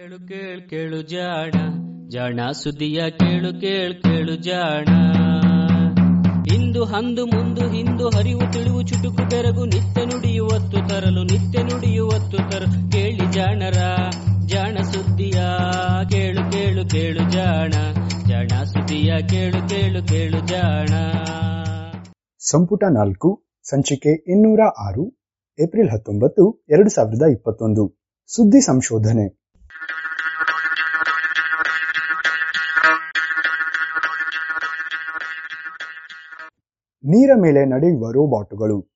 ಕೇಳು 0.00 0.28
ಕೇಳು 0.28 0.68
ಕೇಳು 0.68 1.02
ಜಾಣ 1.02 1.50
ಜಾಣ 2.08 2.50
ಸುದಿಯ 2.50 3.10
ಕೇಳು 3.10 3.60
ಕೇಳು 3.60 4.02
ಕೇಳು 4.02 4.36
ಜಾಣ. 4.36 4.88
ಇಂದು 6.54 6.84
ಹಂದು 6.84 7.26
ಮುಂದು 7.26 7.70
ಹಿಂದು 7.70 8.08
ಹರಿವು 8.08 8.52
ತಿಳಿವು 8.52 8.82
ಚುಟುಕು 8.82 9.28
ಬೆರಗು 9.28 9.64
ನಿತ್ಯ 9.64 10.04
ನುಡಿಯುವತ್ತು 10.04 10.88
ತರಲು, 10.88 11.22
ನಿತ್ಯ 11.22 11.62
ನುಡಿಯುವತ್ತು 11.62 12.36
ತರಲು 12.36 12.90
ಕೇಳಿ 12.92 13.32
ಜಾಣರ, 13.32 13.76
ಜಾಣ 14.46 14.78
ಸುದ್ದಿಯ 14.82 15.42
ಕೇಳು 16.10 16.52
ಕೇಳು 16.52 16.88
ಕೇಳು 16.88 17.30
ಜಾಣ 17.30 17.70
ಜಾಣ 18.28 18.62
ಸುದಿಯ 18.62 19.12
ಕೇಳು 19.28 19.68
ಕೇಳು 19.68 20.08
ಕೇಳು 20.08 20.46
ಜಾಣ. 20.46 20.88
ಸಂಪುಟ 22.38 22.84
ನಾಲ್ಕು, 22.84 23.44
ಸಂಚಿಕೆ 23.62 24.32
ಇನ್ನೂರ 24.32 24.60
ಆರು, 24.78 25.22
ಏಪ್ರಿಲ್ 25.62 25.90
ಹತ್ತೊಂಬತ್ತು, 25.90 26.64
ಎರಡು 26.70 26.90
ಸಾವಿರದ 26.90 27.22
ಇಪ್ಪತ್ತೊಂದು. 27.32 28.00
ಸುದ್ದಿ 28.26 28.60
ಸಂಶೋಧನೆ. 28.60 29.39
ನೀರ 37.04 37.30
ಮೇಲೆ 37.36 37.64
ನಡೆಯುವ 37.64 38.10
ರೋಬಾಟುಗಳು. 38.10 38.90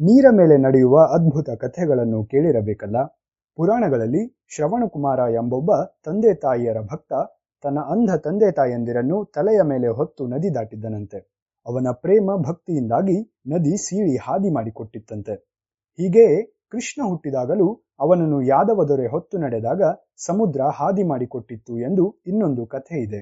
ನೀರ 0.00 0.26
ಮೇಲೆ 0.30 0.56
ನಡೆಯುವ 0.56 1.00
ಅದ್ಭುತ 1.00 1.50
ಕಥೆಗಳನ್ನು 1.50 2.24
ಕೇಳಿರಬೇಕಲ್ಲ? 2.24 2.96
ಪುರಾಣಗಳಲ್ಲಿ 3.56 4.46
ಶ್ರವಣಕುಮಾರ 4.54 5.18
ಎಂಬೊಬ್ಬ 5.18 5.70
ತಂದೆ 6.04 6.34
ತಾಯಿಯರ 6.34 6.80
ಭಕ್ತ 6.80 7.12
ತನ್ನ 7.62 7.78
ಅಂಧ 7.78 8.10
ತಂದೆ 8.10 8.52
ತಾಯಿಯಂದಿರನ್ನು 8.52 9.32
ತಲೆಯ 9.34 9.60
ಮೇಲೆ 9.62 9.88
ಹೊತ್ತು 9.88 10.26
ನದಿ 10.26 10.54
ದಾಟಿದ್ದನಂತೆ. 10.54 11.18
ಅವನ 11.66 11.86
ಪ್ರೇಮ 11.92 12.30
ಭಕ್ತಿಯಿಂದಾಗಿ 12.36 13.42
ನದಿ 13.46 13.76
ಸೀಳಿ 13.76 14.16
ಹಾದಿ 14.16 14.54
ಮಾಡಿಕೊಟ್ಟಿತ್ತಂತೆ. 14.54 15.34
ಹೀಗೆಯೇ 15.92 16.57
ಕೃಷ್ಣ 16.72 17.08
ಹುಟ್ಟಿದಾಗಲೂ 17.08 17.74
ಅವನನ್ನು 18.00 18.42
ಯಾದವ 18.42 18.84
ದೊರೆ 18.84 19.06
ಹೊತ್ತು 19.06 19.38
ನಡೆದಾಗ 19.38 19.82
ಸಮುದ್ರ 20.16 20.60
ಹಾದಿ 20.74 21.02
ಮಾಡಿಕೊಟ್ಟಿತ್ತು 21.02 21.78
ಎಂದು 21.78 22.22
ಇನ್ನೊಂದು 22.26 22.66
ಕಥೆ 22.66 23.02
ಇದೆ. 23.02 23.20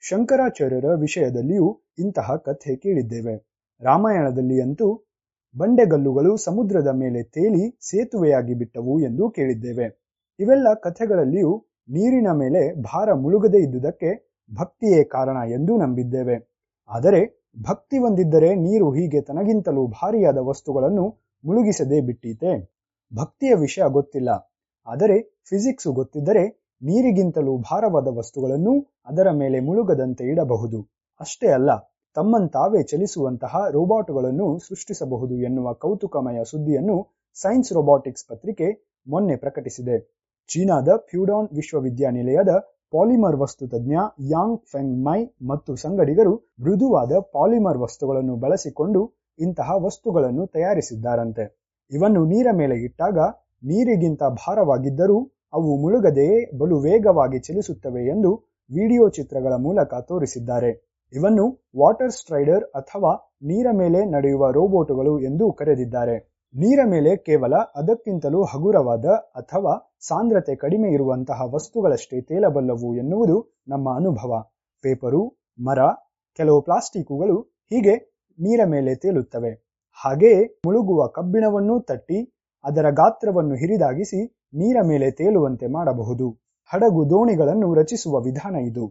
ಶಂಕರಾಚಾರ್ಯರ 0.00 0.84
ವಿಷಯದಲ್ಲಿಯೂ 0.84 1.82
ಇಂತಹ 1.98 2.36
ಕಥೆ 2.36 2.76
ಕೇಳಿದ್ದೇವೆ. 2.76 3.34
ರಾಮಾಯಣದಲ್ಲಿ 3.82 4.62
ಅಂತೂ 4.62 5.18
ಬಂಡೆಗಲ್ಲುಗಳು 5.56 6.36
ಸಮುದ್ರದ 6.36 6.86
ಮೇಲೆ 6.86 7.22
ತೇಲಿ 7.22 7.78
ಸೇತುವೆಯಾಗಿ 7.80 8.54
ಬಿಟ್ಟವು 8.54 9.00
ಎಂದು 9.00 9.30
ಕೇಳಿದ್ದೇವೆ. 9.30 9.86
ಇವೆಲ್ಲ 10.38 10.74
ಕಥೆಗಳಲ್ಲಿಯೂ 10.74 11.66
ನೀರಿನ 11.88 12.26
ಮೇಲೆ 12.32 12.82
ಭಾರ 12.82 13.12
ಮುಳುಗದೇ 13.14 13.58
ಇದ್ದುದಕ್ಕೆ 13.58 14.10
ಭಕ್ತಿಯೇ 14.58 15.04
ಕಾರಣ 15.04 15.36
ಎಂದು 15.50 15.76
ನಂಬಿದ್ದೇವೆ. 15.76 16.36
ಆದರೆ 16.88 17.50
ಭಕ್ತಿ 17.62 17.98
ಹೊಂದಿದ್ದರೆ 17.98 18.54
ನೀರು 18.54 18.92
ಹೀಗೆ 18.92 19.20
ತನಗಿಂತಲೂ 19.20 19.86
ಭಾರಿಯಾದ 19.86 20.38
ವಸ್ತುಗಳನ್ನು 20.38 21.22
ಮುಳುಗಿಸದೇ 21.44 22.00
ಬಿಟ್ಟೀತೆ. 22.00 22.71
ಭಕ್ತಿಯ 23.12 23.54
ವಿಷಯ 23.54 23.84
ಗೊತ್ತಿಲ್ಲ. 23.88 24.30
ಆದರೆ 24.86 25.16
ಫಿಸಿಕ್ಸು 25.50 25.92
ಗೊತ್ತಿದ್ದರೆ 25.92 26.44
ನೀರಿಗಿಂತಲೂ 26.82 27.58
ಭಾರವಾದ 27.58 28.08
ವಸ್ತುಗಳನ್ನು 28.16 28.72
ಅದರ 29.06 29.28
ಮೇಲೆ 29.30 29.60
ಮುಳುಗದಂತೆ 29.60 30.24
ಇಡಬಹುದು. 30.24 30.78
ಅಷ್ಟೇ 31.20 31.48
ಅಲ್ಲ, 31.48 31.70
ತಮ್ಮಂತಾವೇ 32.16 32.82
ಚಲಿಸುವಂತಹ 32.82 33.62
ರೋಬಾಟುಗಳನ್ನು 33.70 34.46
ಸೃಷ್ಟಿಸಬಹುದು 34.58 35.34
ಎನ್ನುವ 35.38 35.68
ಕೌತುಕಮಯ 35.74 36.40
ಸುದ್ದಿಯನ್ನು 36.44 36.96
ಸೈನ್ಸ್ 37.36 37.72
ರೋಬೋಟಿಕ್ಸ್ 37.72 38.28
ಪತ್ರಿಕೆ 38.28 38.68
ಮೊನ್ನೆ 39.06 39.36
ಪ್ರಕಟಿಸಿದೆ. 39.36 39.96
ಚೀನಾದ 40.50 40.88
ಫ್ಯೂಡಾನ್ 41.10 41.48
ವಿಶ್ವವಿದ್ಯಾನಿಲಯದ 41.52 42.52
ಪಾಲಿಮರ್ 42.92 43.36
ವಸ್ತು 43.36 43.64
ತಜ್ಞ 43.68 43.94
ಯಾಂಗ್ 44.30 44.58
ಫೆಂಗ್ 44.72 44.96
ಮೈ 45.04 45.20
ಮತ್ತು 45.48 45.72
ಸಂಗಡಿಗರು 45.76 46.34
ಮೃದುವಾದ 46.60 47.12
ಪಾಲಿಮರ್ 47.32 47.78
ವಸ್ತುಗಳನ್ನು 47.78 48.36
ಬಳಸಿಕೊಂಡು 48.36 49.02
ಇಂತಹ 49.38 49.70
ವಸ್ತುಗಳನ್ನು 49.84 50.46
ತಯಾರಿಸಿದ್ದಾರಂತೆ. 50.46 51.44
ಇವನ್ನು 51.92 52.24
ನೀರ 52.24 52.46
ಮೇಲೆ 52.52 52.74
ಇಟ್ಟಾಗ 52.84 53.18
ನೀರಿಗಿಂತ 53.64 54.22
ಭಾರವಾಗಿದ್ದರೂ 54.22 55.18
ಅವು 55.52 55.82
ಮುಳುಗದೆಯೇ 55.82 56.58
ಬಲು 56.58 56.80
ವೇಗವಾಗಿ 56.80 57.38
ಚಲಿಸುತ್ತವೆ 57.38 58.08
ಎಂದು 58.08 58.52
ವಿಡಿಯೋ 58.70 59.08
ಚಿತ್ರಗಳ 59.08 59.52
ಮೂಲಕ 59.52 59.94
ತೋರಿಸಿದ್ದಾರೆ. 59.94 60.92
ಇವನ್ನು 61.14 61.70
ವಾಟರ್ 61.78 62.10
ಸ್ಟ್ರೈಡರ್ 62.10 62.64
ಅಥವಾ 62.64 63.38
ನೀರ 63.42 63.66
ಮೇಲೆ 63.72 64.04
ನಡೆಯುವ 64.04 64.50
ರೋಬೋಟುಗಳು 64.50 65.20
ಎಂದು 65.20 65.52
ಕರೆದಿದ್ದಾರೆ. 65.52 66.32
ನೀರ 66.54 66.80
ಮೇಲೆ 66.84 67.16
ಕೇವಲ 67.16 67.54
ಅದಕ್ಕಿಂತಲೂ 67.76 68.42
ಹಗುರವಾದ 68.44 69.04
ಅಥವಾ 69.10 69.98
ಸಾಂದ್ರತೆ 70.00 70.54
ಕಡಿಮೆ 70.54 70.88
ಇರುವಂತಹ 70.88 71.54
ವಸ್ತುಗಳಷ್ಟೇ 71.54 72.20
ತೇಲಬಲ್ಲವು 72.20 72.96
ಎನ್ನುವುದು 72.96 73.60
ನಮ್ಮ 73.68 73.96
ಅನುಭವ. 73.96 74.50
ಪೇಪರು, 74.84 75.28
ಮರ, 75.58 75.78
ಕೆಲವು 76.38 76.62
ಪ್ಲಾಸ್ಟಿಕ್ಕುಗಳು 76.62 77.36
ಹೀಗೆ 77.42 77.94
ನೀರ 78.38 78.60
ಮೇಲೆ 78.66 78.94
ತೇಲುತ್ತವೆ. 78.94 79.61
ಹಾಗೆಯೇ 80.04 80.42
ಮುಳುಗುವ 80.66 81.06
ಕಬ್ಬಿಣವನ್ನು 81.06 81.80
ತಟ್ಟಿ 81.80 82.18
ಅದರ 82.64 82.86
ಗಾತ್ರವನ್ನು 82.90 83.54
ಹಿರಿದಾಗಿಸಿ 83.54 84.20
ನೀರ 84.54 84.76
ಮೇಲೆ 84.82 85.10
ತೇಲುವಂತೆ 85.10 85.66
ಮಾಡಬಹುದು. 85.66 86.26
ಹಡಗು 86.70 87.10
ದೋಣಿಗಳನ್ನು 87.10 87.74
ರಚಿಸುವ 87.74 88.20
ವಿಧಾನ 88.20 88.56
ಇದು. 88.56 88.84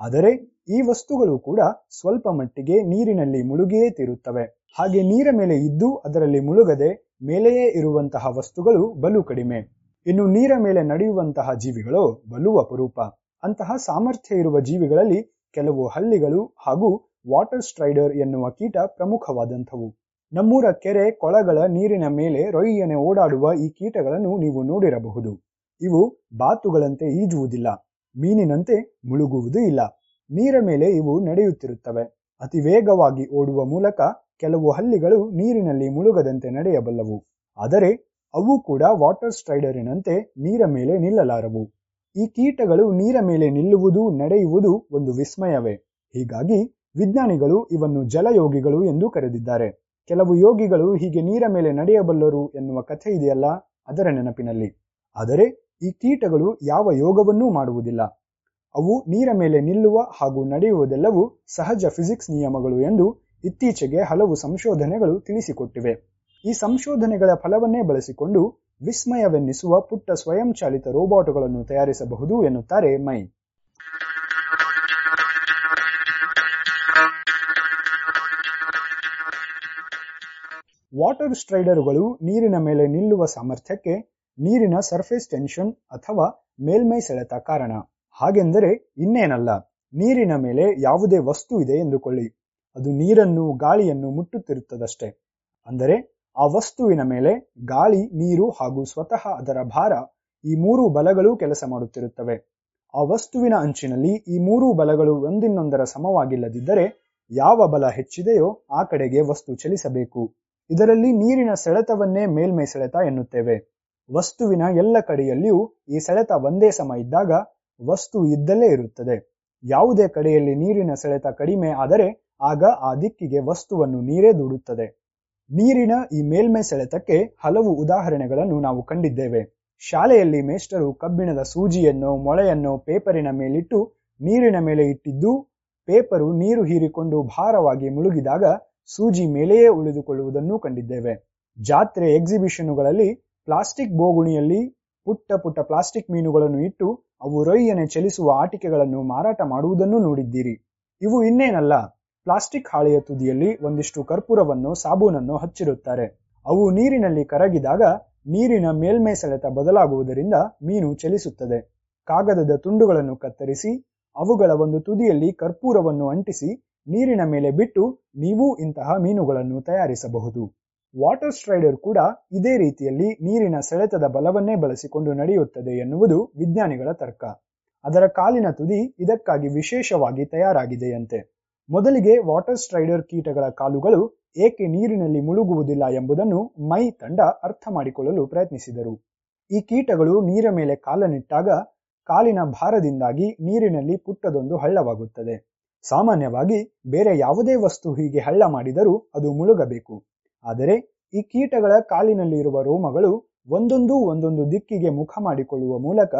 ಆದರೆ 0.00 0.30
ಈ 0.68 0.80
ವಸ್ತುಗಳು 0.88 1.38
ಕೂಡ 1.38 1.60
ಸ್ವಲ್ಪ 1.90 2.28
ಮಟ್ಟಿಗೆ 2.28 2.82
ನೀರಿನಲ್ಲಿ 2.82 3.42
ಮುಳುಗಿಯೇ 3.42 3.90
ತೀರುತ್ತವೆ. 3.90 4.44
ಹಾಗೆ 4.78 5.02
ನೀರ 5.02 5.28
ಮೇಲೆ 5.32 5.54
ಇದ್ದು 5.58 5.96
ಅದರಲ್ಲಿ 5.96 6.40
ಮುಳುಗದೆ 6.40 6.90
ಮೇಲೆಯೇ 7.22 7.66
ಇರುವಂತಹ 7.68 8.26
ವಸ್ತುಗಳು 8.38 8.94
ಬಲು 8.94 9.22
ಕಡಿಮೆ. 9.22 9.58
ಇನ್ನು 10.06 10.26
ನೀರ 10.26 10.52
ಮೇಲೆ 10.58 10.82
ನಡೆಯುವಂತಹ 10.82 11.52
ಜೀವಿಗಳು 11.54 12.02
ಬಲು 12.30 12.58
ಅಪರೂಪ. 12.58 13.00
ಅಂತಹ 13.42 13.76
ಸಾಮರ್ಥ್ಯ 13.76 14.36
ಇರುವ 14.36 14.60
ಜೀವಿಗಳಲ್ಲಿ 14.60 15.20
ಕೆಲವು 15.52 15.86
ಹಳ್ಳಿಗಳು 15.86 16.54
ಹಾಗೂ 16.66 16.88
ವಾಟರ್ 17.28 17.62
ಸ್ಟ್ರೈಡರ್ 17.62 18.12
ಎನ್ನುವ 18.16 18.50
ಕೀಟ 18.50 18.76
ಪ್ರಮುಖವಾದಂಥವು. 18.86 19.88
ನಮ್ಮೂರ 20.32 20.70
ಕೆರೆ 20.72 21.10
ಕೊಳಗಳ 21.10 21.58
ನೀರಿನ 21.66 22.06
ಮೇಲೆ 22.08 22.50
ರೊಯ್ಯನೆ 22.50 22.94
ಓಡಾಡುವ 22.94 23.52
ಈ 23.54 23.68
ಕೀಟಗಳನ್ನು 23.68 24.38
ನೀವು 24.38 24.62
ನೋಡಿರಬಹುದು. 24.62 25.32
ಇವು 25.80 26.00
ಬಾತುಗಳಂತೆ 26.36 27.06
ಈಜುವುದಿಲ್ಲ, 27.22 27.68
ಮೀನಿನಂತೆ 28.16 29.00
ಮುಳುಗುವುದೂ 29.04 29.58
ಇಲ್ಲ. 29.58 29.80
ನೀರ 30.30 30.54
ಮೇಲೆ 30.60 30.86
ಇವು 30.90 31.20
ನಡೆಯುತ್ತಿರುತ್ತವೆ. 31.20 32.04
ಅತಿ 32.40 32.60
ವೇಗವಾಗಿ 32.60 33.24
ಓಡುವ 33.32 33.64
ಮೂಲಕ 33.64 34.00
ಕೆಲವು 34.40 34.70
ಹಲ್ಲಿಗಳು 34.70 35.30
ನೀರಿನಲ್ಲಿ 35.30 35.88
ಮುಳುಗದಂತೆ 35.88 36.50
ನಡೆಯಬಲ್ಲವು. 36.50 37.18
ಆದರೆ 37.58 37.90
ಅವು 38.34 38.60
ಕೂಡ 38.60 38.82
ವಾಟರ್ 38.92 39.32
ಸ್ಟ್ರೈಡರಿನಂತೆ 39.32 40.14
ನೀರ 40.38 40.62
ಮೇಲೆ 40.66 40.98
ನಿಲ್ಲಲಾರವು. 40.98 41.62
ಈ 42.16 42.26
ಕೀಟಗಳು 42.26 42.92
ನೀರ 42.92 43.16
ಮೇಲೆ 43.20 43.50
ನಿಲ್ಲುವುದು 43.50 44.10
ನಡೆಯುವುದು 44.10 44.86
ಒಂದು 44.90 45.12
ವಿಸ್ಮಯವೇ. 45.12 45.74
ಹೀಗಾಗಿ 46.14 46.58
ವಿಜ್ಞಾನಿಗಳು 46.96 47.68
ಇವನ್ನು 47.72 48.04
ಜಲಯೋಗಿಗಳು 48.04 48.84
ಎಂದು 48.84 49.10
ಕರೆದಿದ್ದಾರೆ. 49.10 49.85
ಕೆಲವು 50.08 50.34
ಯೋಗಿಗಳು 50.34 50.94
ಹೀಗೆ 50.94 51.22
ನೀರ 51.22 51.44
ಮೇಲೆ 51.48 51.72
ನಡೆಯಬಲ್ಲರು 51.72 52.52
ಎನ್ನುವ 52.54 52.80
ಕಥೆ 52.80 53.10
ಇದೆಯಲ್ಲ, 53.10 53.46
ಅದರ 53.88 54.06
ನೆನಪಿನಲ್ಲಿ. 54.10 54.68
ಆದರೆ 55.16 55.46
ಈ 55.82 55.90
ಕೀಟಗಳು 55.90 56.58
ಯಾವ 56.62 56.92
ಯೋಗವನ್ನೂ 56.92 57.50
ಮಾಡುವುದಿಲ್ಲ. 57.50 58.02
ಅವು 58.74 59.04
ನೀರ 59.08 59.28
ಮೇಲೆ 59.34 59.60
ನಿಲ್ಲುವ 59.60 59.98
ಹಾಗೂ 60.00 60.44
ನಡೆಯುವುದೆಲ್ಲವೂ 60.44 61.44
ಸಹಜ 61.46 61.84
ಫಿಸಿಕ್ಸ್ 61.88 62.30
ನಿಯಮಗಳು 62.30 62.80
ಎಂದು 62.80 63.06
ಇತ್ತೀಚೆಗೆ 63.44 64.00
ಹಲವು 64.02 64.34
ಸಂಶೋಧನೆಗಳು 64.34 65.20
ತಿಳಿಸಿಕೊಟ್ಟಿವೆ. 65.20 66.16
ಈ 66.44 66.52
ಸಂಶೋಧನೆಗಳ 66.52 67.30
ಫಲವನ್ನೇ 67.34 67.82
ಬಳಸಿಕೊಂಡು 67.82 68.40
ವಿಸ್ಮಯವೆನ್ನಿಸುವ 68.82 69.80
ಪುಟ್ಟ 69.80 70.10
ಸ್ವಯಂಚಾಲಿತ 70.10 70.86
ರೋಬೋಟ್ಗಳನ್ನು 70.88 71.64
ತಯಾರಿಸಬಹುದು 71.64 72.44
ಎನ್ನುತ್ತಾರೆ 72.44 72.96
ಮೈ. 72.96 73.20
ವಾಟರ್ 81.00 81.34
ಸ್ಟ್ರೈಡರ್ಗಳು 81.34 82.02
ನೀರಿನ 82.26 82.56
ಮೇಲೆ 82.66 82.84
ನಿಲ್ಲುವ 82.86 83.24
ಸಾಮರ್ಥ್ಯಕ್ಕೆ 83.26 83.94
ನೀರಿನ 84.38 84.76
ಸರ್ಫೇಸ್ 84.88 85.26
ಟೆನ್ಷನ್ 85.30 85.72
ಅಥವಾ 85.92 86.26
ಮೇಲ್ಮೈ 86.60 86.98
ಸೆಳೆತ 87.00 87.34
ಕಾರಣ. 87.48 87.72
ಹಾಗೆಂದರೆ 88.16 88.70
ಇನ್ನೇನಲ್ಲ, 88.98 89.50
ನೀರಿನ 89.92 90.34
ಮೇಲೆ 90.36 90.64
ಯಾವುದೇ 90.82 91.18
ವಸ್ತು 91.30 91.54
ಇದೆ 91.64 91.76
ಎಂದುಕೊಳ್ಳಿ. 91.84 92.26
ಅದು 92.76 92.90
ನೀರನ್ನು, 93.00 93.44
ಗಾಳಿಯನ್ನು 93.64 94.08
ಮುಟ್ಟುತ್ತಿರುತ್ತದಷ್ಟೇ. 94.10 95.08
ಅಂದರೆ 95.68 95.96
ಆ 96.36 96.46
ವಸ್ತುವಿನ 96.56 97.02
ಮೇಲೆ 97.12 97.32
ಗಾಳಿ, 97.64 98.02
ನೀರು 98.20 98.46
ಹಾಗೂ 98.50 98.84
ಸ್ವತಃ 98.84 99.22
ಅದರ 99.40 99.58
ಭಾರ 99.76 99.92
ಈ 100.44 100.54
ಮೂರು 100.64 100.86
ಬಲಗಳು 100.88 101.30
ಕೆಲಸ 101.36 101.64
ಮಾಡುತ್ತಿರುತ್ತವೆ. 101.74 102.36
ಆ 102.94 103.02
ವಸ್ತುವಿನ 103.12 103.54
ಅಂಚಿನಲ್ಲಿ 103.66 104.14
ಈ 104.34 104.38
ಮೂರು 104.48 104.66
ಬಲಗಳು 104.72 105.14
ಒಂದಿನ್ನೊಂದರ 105.28 105.82
ಸಮವಾಗಿಲ್ಲದಿದ್ದರೆ 105.94 106.86
ಯಾವ 107.30 107.58
ಬಲ 107.66 107.84
ಹೆಚ್ಚಿದೆಯೋ 107.98 108.48
ಆ 108.70 108.82
ಕಡೆಗೆ 108.82 109.20
ವಸ್ತು 109.30 109.50
ಚಲಿಸಬೇಕು. 109.54 110.22
ಇದರಲ್ಲಿ 110.70 111.10
ನೀರಿನ 111.12 111.54
ಸೆಳೆತವನ್ನೇ 111.54 112.26
ಮೇಲ್ಮೈ 112.26 112.64
ಸೆಳೆತ 112.64 112.96
ಎನ್ನುತ್ತೇವೆ. 113.06 113.56
ವಸ್ತುವಿನ 114.10 114.62
ಎಲ್ಲ 114.76 114.96
ಕಡೆಯಲ್ಲಿಯೂ 115.00 115.60
ಈ 115.88 115.98
ಸೆಳೆತ 115.98 116.32
ಒಂದೇ 116.42 116.70
ಸಮ 116.70 116.92
ಇದ್ದಾಗ 116.98 117.32
ವಸ್ತು 117.80 118.18
ಇದ್ದಲ್ಲೇ 118.24 118.66
ಇರುತ್ತದೆ. 118.66 119.16
ಯಾವುದೇ 119.64 120.08
ಕಡೆಯಲ್ಲಿ 120.08 120.54
ನೀರಿನ 120.54 120.94
ಸೆಳೆತ 120.94 121.26
ಕಡಿಮೆ 121.26 121.70
ಆದರೆ 121.82 122.06
ಆಗ 122.40 122.64
ಆ 122.64 122.94
ದಿಕ್ಕಿಗೆ 122.94 123.40
ವಸ್ತುವನ್ನು 123.40 124.00
ನೀರೇ 124.00 124.32
ದೂಡುತ್ತದೆ. 124.32 124.86
ನೀರಿನ 125.50 125.92
ಈ 126.12 126.22
ಮೇಲ್ಮೈ 126.22 126.62
ಸೆಳೆತಕ್ಕೆ 126.62 127.36
ಹಲವು 127.44 127.70
ಉದಾಹರಣೆಗಳನ್ನು 127.74 128.60
ನಾವು 128.60 128.82
ಕಂಡಿದ್ದೇವೆ. 128.82 129.42
ಶಾಲೆಯಲ್ಲಿ 129.82 130.40
ಮೇಷ್ಟರು 130.42 130.88
ಕಬ್ಬಿಣದ 130.92 131.42
ಸೂಜಿಯನ್ನು, 131.42 132.16
ಮೊಳೆಯನ್ನು 132.16 132.78
ಪೇಪರಿನ 132.78 133.30
ಮೇಲಿಟ್ಟು 133.30 133.78
ನೀರಿನ 134.20 134.58
ಮೇಲೆ 134.58 134.84
ಇಟ್ಟಿದ್ದು, 134.90 135.32
ಪೇಪರು 135.88 136.32
ನೀರು 136.32 136.62
ಹೀರಿಕೊಂಡು 136.64 137.22
ಭಾರವಾಗಿ 137.22 137.88
ಮುಳುಗಿದಾಗ 137.88 138.44
ಸೂಜಿ 138.86 139.26
ಮೇಲೆಯೇ 139.26 139.68
ಉಳಿದುಕೊಳ್ಳುವುದನ್ನೂ 139.68 140.58
ಕಂಡಿದ್ದೇವೆ. 140.58 141.14
ಜಾತ್ರೆ 141.58 142.14
ಎಕ್ಸಿಬಿಷನ್ನುಗಳಲ್ಲಿ 142.14 143.08
ಪ್ಲಾಸ್ಟಿಕ್ 143.48 143.94
ಬೋಗುಣಿಯಲ್ಲಿ 143.96 144.60
ಪುಟ್ಟ 145.06 145.32
ಪುಟ್ಟ 145.32 145.60
ಪ್ಲಾಸ್ಟಿಕ್ 145.60 146.10
ಮೀನುಗಳನ್ನು 146.10 146.58
ಇಟ್ಟು 146.58 146.88
ಅವು 147.22 147.44
ರೊಯ್ಯನೆ 147.44 147.86
ಚಲಿಸುವ 147.86 148.30
ಆಟಿಕೆಗಳನ್ನು 148.42 149.02
ಮಾರಾಟ 149.02 149.40
ಮಾಡುವುದನ್ನು 149.44 149.98
ನೋಡಿದ್ದೀರಿ. 149.98 150.54
ಇವು 151.02 151.22
ಇನ್ನೇನಲ್ಲ, 151.22 151.74
ಪ್ಲಾಸ್ಟಿಕ್ 152.26 152.68
ಹಾಳೆಯ 152.72 153.00
ತುದಿಯಲ್ಲಿ 153.00 153.56
ಒಂದಿಷ್ಟು 153.62 154.04
ಕರ್ಪೂರವನ್ನು 154.04 154.74
ಸಾಬೂನನ್ನು 154.74 155.36
ಹಚ್ಚಿರುತ್ತಾರೆ. 155.36 156.06
ಅವು 156.46 156.70
ನೀರಿನಲ್ಲಿ 156.70 157.24
ಕರಗಿದಾಗ 157.24 157.82
ನೀರಿನ 158.26 158.70
ಮೇಲ್ಮೈ 158.70 159.14
ಸೆಳೆತ 159.14 159.46
ಬದಲಾಗುವುದರಿಂದ 159.46 160.34
ಮೀನು 160.62 160.94
ಚಲಿಸುತ್ತದೆ. 160.94 161.58
ಕಾಗದದ 162.08 162.56
ತುಂಡುಗಳನ್ನು 162.56 163.16
ಕತ್ತರಿಸಿ, 163.16 163.72
ಅವುಗಳ 164.16 164.50
ಒಂದು 164.50 164.80
ತುದಿಯಲ್ಲಿ 164.80 165.32
ಕರ್ಪೂರವನ್ನು 165.32 166.08
ಅಂಟಿಸಿ 166.08 166.50
ನೀರಿನ 166.86 167.20
ಮೇಲೆ 167.24 167.50
ಬಿಟ್ಟು 167.50 167.82
ನೀವು 168.16 168.58
ಇಂತಹ 168.58 168.90
ಮೀನುಗಳನ್ನು 168.96 169.60
ತಯಾರಿಸಬಹುದು. 169.60 170.42
ವಾಟರ್ 171.00 171.34
ಸ್ಟ್ರೈಡರ್ 171.34 171.76
ಕೂಡ 171.76 171.98
ಇದೇ 172.32 172.56
ರೀತಿಯಲ್ಲಿ 172.56 173.08
ನೀರಿನ 173.22 173.60
ಸೆಳೆತದ 173.60 174.06
ಬಲವನ್ನೇ 174.06 174.54
ಬಳಸಿಕೊಂಡು 174.54 175.12
ನಡೆಯುತ್ತದೆ 175.12 175.78
ಎನ್ನುವುದು 175.78 176.32
ವಿಜ್ಞಾನಿಗಳ 176.38 176.92
ತರ್ಕ. 176.92 177.24
ಅದರ 177.84 178.06
ಕಾಲಿನ 178.06 178.50
ತುದಿ 178.50 178.80
ಇದಕ್ಕಾಗಿ 178.98 179.48
ವಿಶೇಷವಾಗಿ 179.48 180.24
ತಯಾರಾಗಿದೆಯಂತೆ. 180.24 181.18
ಮೊದಲಿಗೆ 181.70 182.18
ವಾಟರ್ 182.18 182.56
ಸ್ಟ್ರೈಡರ್ 182.56 183.02
ಕೀಟಗಳ 183.02 183.48
ಕಾಲುಗಳು 183.48 184.00
ಏಕೆ 184.36 184.66
ನೀರಿನಲ್ಲಿ 184.66 185.20
ಮುಳುಗುವುದಿಲ್ಲ 185.20 185.84
ಎಂಬುದನ್ನು 185.94 186.40
ಮೈ 186.68 186.90
ತಂಡ 186.90 187.20
ಅರ್ಥ 187.20 187.68
ಮಾಡಿಕೊಳ್ಳಲು 187.70 188.26
ಪ್ರಯತ್ನಿಸಿದರು. 188.26 188.94
ಈ 189.50 189.60
ಕೀಟಗಳು 189.60 190.14
ನೀರ 190.22 190.46
ಮೇಲೆ 190.50 190.76
ಕಾಲನಿಟ್ಟಾಗ 190.76 191.48
ಕಾಲಿನ 192.08 192.38
ಭಾರದಿಂದಾಗಿ 192.44 193.28
ನೀರಿನಲ್ಲಿ 193.40 193.96
ಪುಟ್ಟದೊಂದು 193.96 194.56
ಹಳ್ಳವಾಗುತ್ತದೆ. 194.56 195.55
ಸಾಮಾನ್ಯವಾಗಿ 195.84 196.58
ಬೇರೆ 196.86 197.18
ಯಾವುದೇ 197.18 197.54
ವಸ್ತು 197.54 197.94
ಹೀಗೆ 197.94 198.18
ಹಳ್ಳ 198.18 198.42
ಮಾಡಿದರೂ 198.46 199.10
ಅದು 199.14 199.32
ಮುಳುಗಬೇಕು. 199.32 199.96
ಆದರೆ 200.44 200.74
ಈ 201.14 201.22
ಕೀಟಗಳ 201.22 201.72
ಕಾಲಿನಲ್ಲಿರುವ 201.80 202.62
ರೋಮಗಳು 202.62 203.12
ಒಂದೊಂದು 203.48 203.94
ಒಂದೊಂದು 203.94 204.52
ದಿಕ್ಕಿಗೆ 204.52 204.90
ಮುಖ 204.90 205.12
ಮಾಡಿಕೊಳ್ಳುವ 205.20 205.78
ಮೂಲಕ 205.78 206.14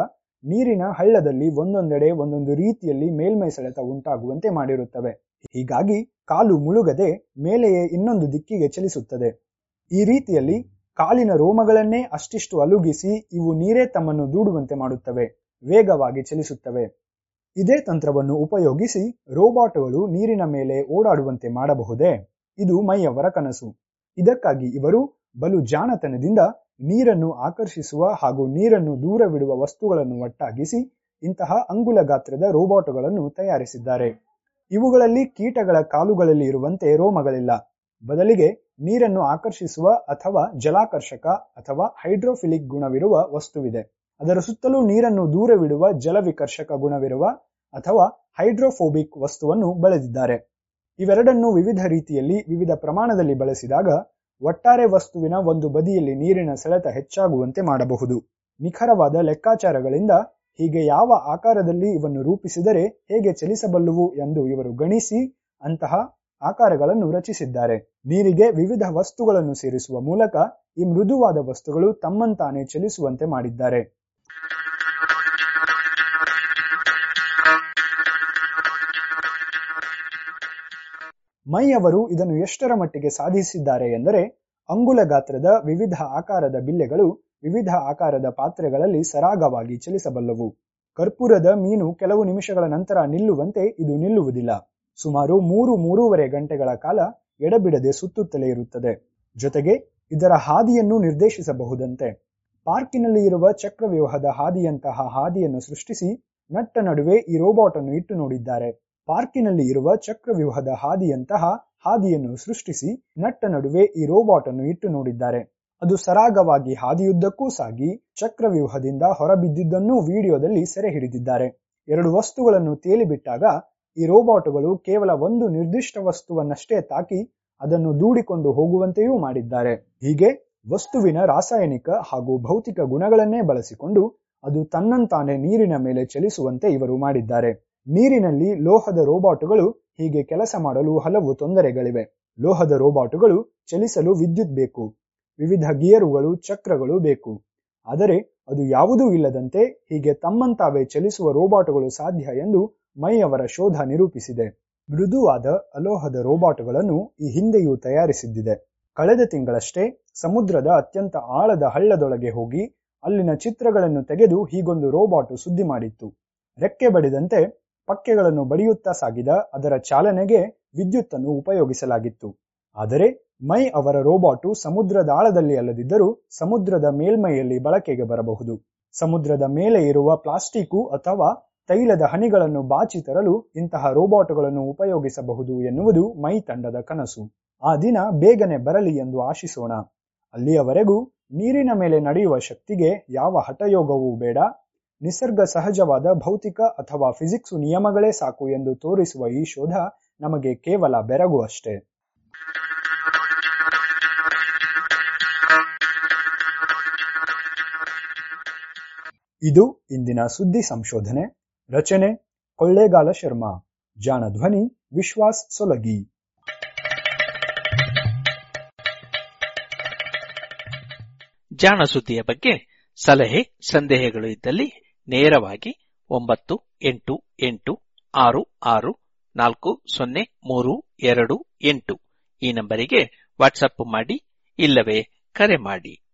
ನೀರಿನ 0.45 0.83
ಹಳ್ಳದಲ್ಲಿ 0.99 1.49
ಒಂದೊಂದೆಡೆ 1.55 2.11
ಒಂದೊಂದು 2.11 2.55
ರೀತಿಯಲ್ಲಿ 2.55 3.11
ಮೇಲ್ಮೈ 3.11 3.51
ಸೆಳೆತ 3.51 3.79
ಉಂಟಾಗುವಂತೆ 3.79 4.51
ಮಾಡಿರುತ್ತವೆ. 4.51 5.13
ಹೀಗಾಗಿ 5.55 5.99
ಕಾಲು 6.25 6.59
ಮುಳುಗದೆ 6.59 7.33
ಮೇಲೆಯೇ 7.39 7.85
ಇನ್ನೊಂದು 7.87 8.33
ದಿಕ್ಕಿಗೆ 8.33 8.69
ಚಲಿಸುತ್ತದೆ. 8.69 9.31
ಈ 9.91 10.05
ರೀತಿಯಲ್ಲಿ 10.05 10.57
ಕಾಲಿನ 10.99 11.31
ರೋಮಗಳನ್ನೇ 11.37 12.03
ಅಷ್ಟಿಷ್ಟು 12.13 12.61
ಅಲುಗಿಸಿ 12.61 13.13
ಇವು 13.33 13.53
ನೀರೇ 13.59 13.87
ತಮ್ಮನ್ನು 13.87 14.33
ದೂಡುವಂತೆ 14.33 14.75
ಮಾಡುತ್ತವೆ. 14.75 15.27
ವೇಗವಾಗಿ 15.65 16.23
ಚಲಿಸುತ್ತವೆ. 16.23 16.85
ಇದೇ 17.57 17.77
ತಂತ್ರವನ್ನು 17.81 18.35
ಉಪಯೋಗಿಸಿ 18.37 19.03
ರೋಬೋಟ್ಗಳು 19.33 20.07
ನೀರಿನ 20.07 20.45
ಮೇಲೆ 20.47 20.77
ಓಡಾಡುವಂತೆ 20.89 21.49
ಮಾಡಬಹುದೇ? 21.49 22.13
ಇದು 22.59 22.83
ಮೈಯವರ 22.83 23.29
ಕನಸು. 23.29 23.69
ಇದಕ್ಕಾಗಿ 24.19 24.69
ಇವರು 24.69 25.01
ಬಲು 25.39 25.61
ಜಾಣತನದಿಂದ 25.61 26.43
ನೀರನ್ನು 26.81 27.33
ಆಕರ್ಷಿಸುವ 27.33 28.09
ಹಾಗೂ 28.23 28.47
ನೀರನ್ನು 28.47 29.03
ದೂರವಿಡುವ 29.03 29.63
ವಸ್ತುಗಳನ್ನು 29.63 30.17
ಒಟ್ಟಾಗಿಸಿ 30.21 30.81
ಇಂತಹ 31.23 31.53
ಅಂಗುಲ 31.71 32.03
ಗಾತ್ರದ 32.03 32.43
ರೋಬೋಟ್ಗಳನ್ನು 32.51 33.31
ತಯಾರಿಸಿದ್ದಾರೆ. 33.31 34.09
ಇವುಗಳಲ್ಲಿ 34.71 35.27
ಕೀಟಗಳ 35.27 35.81
ಕಾಲುಗಳಲ್ಲಿ 35.81 36.47
ಇರುವಂತೆ 36.47 36.97
ರೋಮಗಳಿಲ್ಲ. 36.97 37.53
ಬದಲಿಗೆ 38.05 38.49
ನೀರನ್ನು 38.81 39.23
ಆಕರ್ಷಿಸುವ 39.25 39.89
ಅಥವಾ 40.09 40.53
ಜಲಾಕರ್ಷಕ 40.57 41.27
ಅಥವಾ 41.57 41.87
ಹೈಡ್ರೋಫಿಲಿಕ್ 42.03 42.67
ಗುಣವಿರುವ 42.67 43.29
ವಸ್ತುವಿದೆ. 43.33 43.83
ಅದರ 44.21 44.39
ಸುತ್ತಲೂ 44.39 44.87
ನೀರನ್ನು 44.87 45.33
ದೂರವಿಡುವ 45.33 45.93
ಜಲವಿಕರ್ಷಕ 45.99 46.73
ಗುಣವಿರುವ 46.73 47.25
ಅಥವಾ 47.77 48.05
ಹೈಡ್ರೋಫೋಬಿಕ್ 48.39 49.15
ವಸ್ತುವನ್ನು 49.23 49.69
ಬಳಸಿದ್ದಾರೆ. 49.75 50.37
ಇವೆರಡನ್ನು 50.99 51.53
ವಿವಿಧ 51.53 51.81
ರೀತಿಯಲ್ಲಿ 51.87 52.37
ವಿವಿಧ 52.49 52.73
ಪ್ರಮಾಣದಲ್ಲಿ 52.75 53.35
ಬಳಸಿದಾಗ 53.35 53.89
ಒಟ್ಟಾರೆ 54.43 54.87
ವಸ್ತುವಿನ 54.87 55.35
ಒಂದು 55.47 55.69
ಬದಿಯಲ್ಲಿ 55.69 56.15
ನೀರಿನ 56.15 56.55
ಸೆಳೆತ 56.55 56.87
ಹೆಚ್ಚಾಗುವಂತೆ 56.89 57.61
ಮಾಡಬಹುದು. 57.61 58.17
ನಿಖರವಾದ 58.61 59.17
ಲೆಕ್ಕಾಚಾರಗಳಿಂದ 59.21 60.13
ಹೀಗೆ 60.59 60.83
ಯಾವ 60.87 61.13
ಆಕಾರದಲ್ಲಿ 61.27 61.89
ಇವನ್ನು 61.95 62.21
ರೂಪಿಸಿದರೆ 62.23 62.85
ಹೇಗೆ 63.11 63.33
ಚಲಿಸಬಲ್ಲುವು 63.33 64.07
ಎಂದು 64.15 64.43
ಇವರು 64.49 64.71
ಗಣಿಸಿ 64.73 65.21
ಅಂತಹ 65.63 65.95
ಆಕಾರಗಳನ್ನು 66.43 67.07
ರಚಿಸಿದ್ದಾರೆ. 67.13 67.77
ನೀರಿಗೆ 68.07 68.51
ವಿವಿಧ 68.51 68.85
ವಸ್ತುಗಳನ್ನು 68.93 69.55
ಸೇರಿಸುವ 69.55 70.01
ಮೂಲಕ 70.01 70.37
ಈ 70.79 70.85
ಮೃದುವಾದ 70.85 71.39
ವಸ್ತುಗಳು 71.49 71.93
ತಮ್ಮಂತಾನೆ 71.93 72.65
ಚಲಿಸುವಂತೆ 72.65 73.27
ಮಾಡಿದ್ದಾರೆ. 73.27 73.81
ಮೈ 81.47 81.73
ಅವರು 81.73 82.11
ಇದನ್ನು 82.11 82.37
ಎಷ್ಟರ 82.37 82.73
ಮಟ್ಟಿಗೆ 82.75 83.11
ಸಾಧಿಸಿದ್ದಾರೆ 83.11 83.93
ಎಂದರೆ 83.93 84.23
ಅಂಗುಲ 84.69 85.01
ಗಾತ್ರದ 85.05 85.49
ವಿವಿಧ 85.65 85.95
ಆಕಾರದ 86.03 86.57
ಬಿಲ್ಲೆಗಳು 86.65 87.07
ವಿವಿಧ 87.43 87.69
ಆಕಾರದ 87.69 88.29
ಪಾತ್ರೆಗಳಲ್ಲಿ 88.31 89.03
ಸರಾಗವಾಗಿ 89.05 89.77
ಚಲಿಸಬಲ್ಲವು. 89.77 90.49
ಕರ್ಪೂರದ 90.99 91.47
ಮೀನು 91.55 91.95
ಕೆಲವು 91.95 92.25
ನಿಮಿಷಗಳ 92.25 92.65
ನಂತರ 92.65 93.05
ನಿಲ್ಲುವಂತೆ 93.05 93.67
ಇದು 93.79 93.97
ನಿಲ್ಲುವುದಿಲ್ಲ. 93.97 94.51
ಸುಮಾರು 94.99 95.41
ಮೂರು 95.41 95.77
ಮೂರೂವರೆ 95.77 96.29
ಗಂಟೆಗಳ 96.29 96.75
ಕಾಲ 96.75 96.99
ಎಡಬಿಡದೆ 97.41 97.93
ಸುತ್ತುತ್ತಲೇ 97.93 98.49
ಇರುತ್ತದೆ. 98.49 98.93
ಜೊತೆಗೆ 99.37 99.75
ಇದರ 100.11 100.33
ಹಾದಿಯನ್ನು 100.37 100.99
ನಿರ್ದೇಶಿಸಬಹುದಂತೆ. 100.99 102.09
ಪಾರ್ಕಿನಲ್ಲಿ 102.67 103.25
ಇರುವ 103.25 103.53
ಚಕ್ರವ್ಯೂಹದ 103.53 104.25
ಹಾದಿಯಂತಹ 104.25 105.07
ಹಾದಿಯನ್ನು 105.17 105.61
ಸೃಷ್ಟಿಸಿ 105.61 106.09
ನಟ್ಟ 106.51 106.79
ನಡುವೆ 106.79 107.17
ಈ 107.19 107.37
ರೋಬೋಟ್ 107.37 107.77
ಅನ್ನು 107.77 107.93
ಇಟ್ಟು 107.95 108.15
ನೋಡಿದ್ದಾರೆ. 108.15 108.86
ಪಾರ್ಕಿನಲ್ಲಿ 109.09 109.65
ಇರುವ 109.73 109.97
ಚಕ್ರವ್ಯೂಹದ 110.07 110.71
ಹಾದಿಯಂತಹ 110.83 111.43
ಹಾದಿಯನ್ನು 111.87 112.37
ಸೃಷ್ಟಿಸಿ 112.37 112.91
ನಟ್ಟ 113.19 113.45
ನಡುವೆ 113.49 113.83
ಈ 114.01 114.05
ರೋಬೋಟ್ 114.07 114.49
ಅನ್ನು 114.49 114.65
ಇಟ್ಟು 114.65 114.89
ನೋಡಿದ್ದಾರೆ. 114.89 115.41
ಅದು 115.83 115.95
ಸರಾಗವಾಗಿ 115.97 116.75
ಹಾದಿಯುದ್ದಕ್ಕೂ 116.75 117.47
ಸಾಗಿ 117.51 117.89
ಚಕ್ರವ್ಯೂಹದಿಂದ 118.17 119.05
ಹೊರಬಿದ್ದಿದ್ದನ್ನೂ 119.19 119.95
ವಿಡಿಯೋದಲ್ಲಿ 120.01 120.65
ಸೆರೆ 120.65 120.91
ಹಿಡಿದಿದ್ದಾರೆ. 120.91 121.49
ಎರಡು 121.89 122.11
ವಸ್ತುಗಳನ್ನು 122.17 122.75
ತೇಲಿಬಿಟ್ಟಾಗ 122.77 123.45
ಈ 123.97 124.07
ರೋಬೋಟ್ಗಳು 124.07 124.71
ಕೇವಲ 124.79 125.11
ಒಂದು 125.27 125.49
ನಿರ್ದಿಷ್ಟ 125.49 125.99
ವಸ್ತುವನ್ನಷ್ಟೇ 126.03 126.81
ತಾಕಿ 126.91 127.21
ಅದನ್ನು 127.61 127.91
ದೂಡಿಕೊಂಡು 128.01 128.49
ಹೋಗುವಂತೆಯೂ 128.53 129.15
ಮಾಡಿದ್ದಾರೆ. 129.19 129.75
ಹೀಗೆ 130.03 130.31
ವಸ್ತುವಿನ 130.67 131.19
ರಾಸಾಯನಿಕ 131.27 131.89
ಹಾಗೂ 132.11 132.33
ಭೌತಿಕ 132.39 132.79
ಗುಣಗಳನ್ನೇ 132.93 133.41
ಬಳಸಿಕೊಂಡು 133.43 134.03
ಅದು 134.45 134.61
ತನ್ನಂತಾನೆ 134.65 135.35
ನೀರಿನ 135.37 135.75
ಮೇಲೆ 135.79 136.03
ಚಲಿಸುವಂತೆ 136.07 136.69
ಇವರು 136.73 136.97
ಮಾಡಿದ್ದಾರೆ. 136.97 137.51
ನೀರಿನಲ್ಲಿ 137.87 138.55
ಲೋಹದ 138.55 138.99
ರೋಬಾಟುಗಳು 138.99 139.71
ಹೀಗೆ 139.71 140.23
ಕೆಲಸ 140.23 140.55
ಮಾಡಲು 140.59 140.99
ಹಲವು 140.99 141.35
ತೊಂದರೆಗಳಿವೆ. 141.35 142.05
ಲೋಹದ 142.41 142.73
ರೋಬಾಟುಗಳು 142.73 143.57
ಚಲಿಸಲು 143.67 144.13
ವಿದ್ಯುತ್ 144.13 144.55
ಬೇಕು. 144.55 144.97
ವಿವಿಧ 145.39 145.65
ಗಿಯರುಗಳು, 145.73 146.37
ಚಕ್ರಗಳು 146.37 146.99
ಬೇಕು. 147.01 147.45
ಆದರೆ 147.87 148.43
ಅದು 148.49 148.63
ಯಾವುದೂ 148.63 149.13
ಇಲ್ಲದಂತೆ 149.13 149.65
ಹೀಗೆ 149.65 150.15
ತಮ್ಮಂತಾವೇ 150.15 150.85
ಚಲಿಸುವ 150.85 151.33
ರೋಬಾಟುಗಳು 151.33 151.89
ಸಾಧ್ಯ 151.89 152.25
ಎಂದು 152.39 152.61
ಮೈ 152.99 153.21
ಅವರ 153.21 153.47
ಶೋಧ 153.47 153.81
ನಿರೂಪಿಸಿದೆ. 153.81 154.47
ಮೃದುವಾದ 154.89 155.47
ಅಲೋಹದ 155.75 156.17
ರೋಬಾಟುಗಳನ್ನು 156.23 157.17
ಈ 157.21 157.29
ಹಿಂದೆಯೂ 157.29 157.77
ತಯಾರಿಸಿದ್ದಿದೆ. 157.77 158.55
ಕಳೆದ 158.97 159.21
ತಿಂಗಳಷ್ಟೇ 159.31 160.05
ಸಮುದ್ರದ 160.15 160.67
ಅತ್ಯಂತ 160.67 161.17
ಆಳದ 161.17 161.63
ಹಳ್ಳದೊಳಗೆ 161.63 162.31
ಹೋಗಿ 162.31 162.63
ಅಲ್ಲಿನ 163.05 163.35
ಚಿತ್ರಗಳನ್ನು 163.35 164.03
ತೆಗೆದು 164.03 164.45
ಹೀಗೊಂದು 164.45 164.91
ರೋಬಾಟು 164.91 165.37
ಸುದ್ದಿ 165.37 165.63
ಮಾಡಿತ್ತು. 165.63 166.07
ರೆಕ್ಕೆ 166.59 166.89
ಬಡಿದಂತೆ 166.89 167.66
ಪಕ್ಕೆಗಳನ್ನು 167.89 168.45
ಬಡಿಯುತ್ತಾ 168.45 168.93
ಸಾಗಿದ 168.93 169.29
ಅದರ 169.29 169.77
ಚಾಲನೆಗೆ 169.77 170.41
ವಿದ್ಯುತ್ತನ್ನು 170.77 171.31
ಉಪಯೋಗಿಸಲಾಗಿತ್ತು. 171.31 172.29
ಆದರೆ 172.77 173.07
ಮೈ 173.43 173.63
ಅವರ 173.69 173.97
ರೋಬಾಟು 174.01 174.55
ಸಮುದ್ರದ 174.55 175.09
ಆಳದಲ್ಲಿ 175.09 175.57
ಅಲ್ಲದಿದ್ದರೂ 175.57 176.09
ಸಮುದ್ರದ 176.39 176.85
ಮೇಲ್ಮೈಯಲ್ಲಿ 176.85 177.59
ಬಳಕೆಗೆ 177.63 178.03
ಬರಬಹುದು. 178.03 178.55
ಸಮುದ್ರದ 178.95 179.43
ಮೇಲೆ 179.43 179.81
ಇರುವ 179.89 180.17
ಪ್ಲಾಸ್ಟಿಕು 180.17 180.87
ಅಥವಾ 180.87 181.29
ತೈಲದ 181.69 182.03
ಹನಿಗಳನ್ನು 182.03 182.63
ಬಾಚಿ 182.63 183.01
ತರಲು 183.01 183.35
ಇಂತಹ 183.57 183.91
ರೋಬಾಟುಗಳನ್ನು 183.93 184.63
ಉಪಯೋಗಿಸಬಹುದು 184.63 185.63
ಎನ್ನುವುದು 185.63 186.23
ಮೈ 186.23 186.41
ತಂಡದ 186.41 186.81
ಕನಸು. 186.81 187.23
ಆ 187.63 187.77
ದಿನ 187.77 187.99
ಬೇಗನೆ 188.11 188.57
ಬರಲಿ 188.57 188.97
ಎಂದು 188.97 189.21
ಆಶಿಸೋಣ. 189.21 189.73
ಅಲ್ಲಿಯವರೆಗೂ 190.35 190.97
ನೀರಿನ 191.33 191.71
ಮೇಲೆ 191.75 192.01
ನಡೆಯುವ 192.01 192.39
ಶಕ್ತಿಗೆ 192.39 193.07
ಯಾವ 193.11 193.37
ಹಠಯೋಗವೂ 193.39 194.17
ಬೇಡ. 194.17 194.39
ನಿಸರ್ಗ 195.03 195.41
ಸಹಜವಾದ 195.41 196.03
ಭೌತಿಕ 196.15 196.61
ಅಥವಾ 196.61 197.13
ಫಿಸಿಕ್ಸ್ 197.13 197.53
ನಿಯಮಗಳೇ 197.53 198.13
ಸಾಕು 198.13 198.49
ಎಂದು 198.49 198.75
ತೋರಿಸುವ 198.75 199.29
ಈ 199.29 199.45
ಶೋಧ 199.45 199.73
ನಮಗೆ 200.21 200.55
ಕೇವಲ 200.55 201.01
ಬೆರಗು 201.07 201.43
ಅಷ್ಟೇ. 201.43 201.93
ಇದು 209.43 209.85
ಇಂದಿನ 209.91 210.27
ಸುದ್ದಿ 210.27 210.63
ಸಂಶೋಧನೆ, 210.63 211.41
ರಚನೆ, 211.71 212.39
ಕೊಳ್ಳೇಗಾಲ 212.57 213.11
ಶರ್ಮಾ, 213.11 213.69
ಜಾಣ 214.05 214.29
ಧ್ವನಿ, 214.29 214.81
ವಿಶ್ವಾಸ್ 214.97 215.57
ಸೊಲಗಿ. 215.57 216.13
ಜಾಣ 221.55 221.83
ಸುದ್ದಿಯ 221.85 222.23
ಬಗ್ಗೆ 222.23 222.77
ಸಲಹೆ, 223.05 223.59
ಸಂದೇಹಗಳು 223.71 224.27
ಇದ್ದಲ್ಲಿ 224.27 224.86
ನೇರವಾಗಿ 225.09 225.73
ಒಂಬತ್ತು, 226.11 226.63
ಎಂಟು 226.83 227.25
ಎಂಟು, 227.43 227.83
ಆರು 228.15 228.43
ಆರು, 228.67 228.93
ನಾಲ್ಕು, 229.37 229.83
ಸೊನ್ನೆ, 229.97 230.23
ಮೂರು, 230.45 230.87
ಎರಡು, 231.03 231.47
ಎಂಟು 231.63 232.01
ಈ 232.43 232.53
ನಂಬರಿಗೆ 232.53 233.01
ವಾಟ್ಸಪ್ 233.41 233.93
ಮಾಡಿ 233.93 234.17
ಇಲ್ಲವೇ 234.59 235.03
ಕರೆ 235.33 235.57
ಮಾಡಿ. 235.57 236.06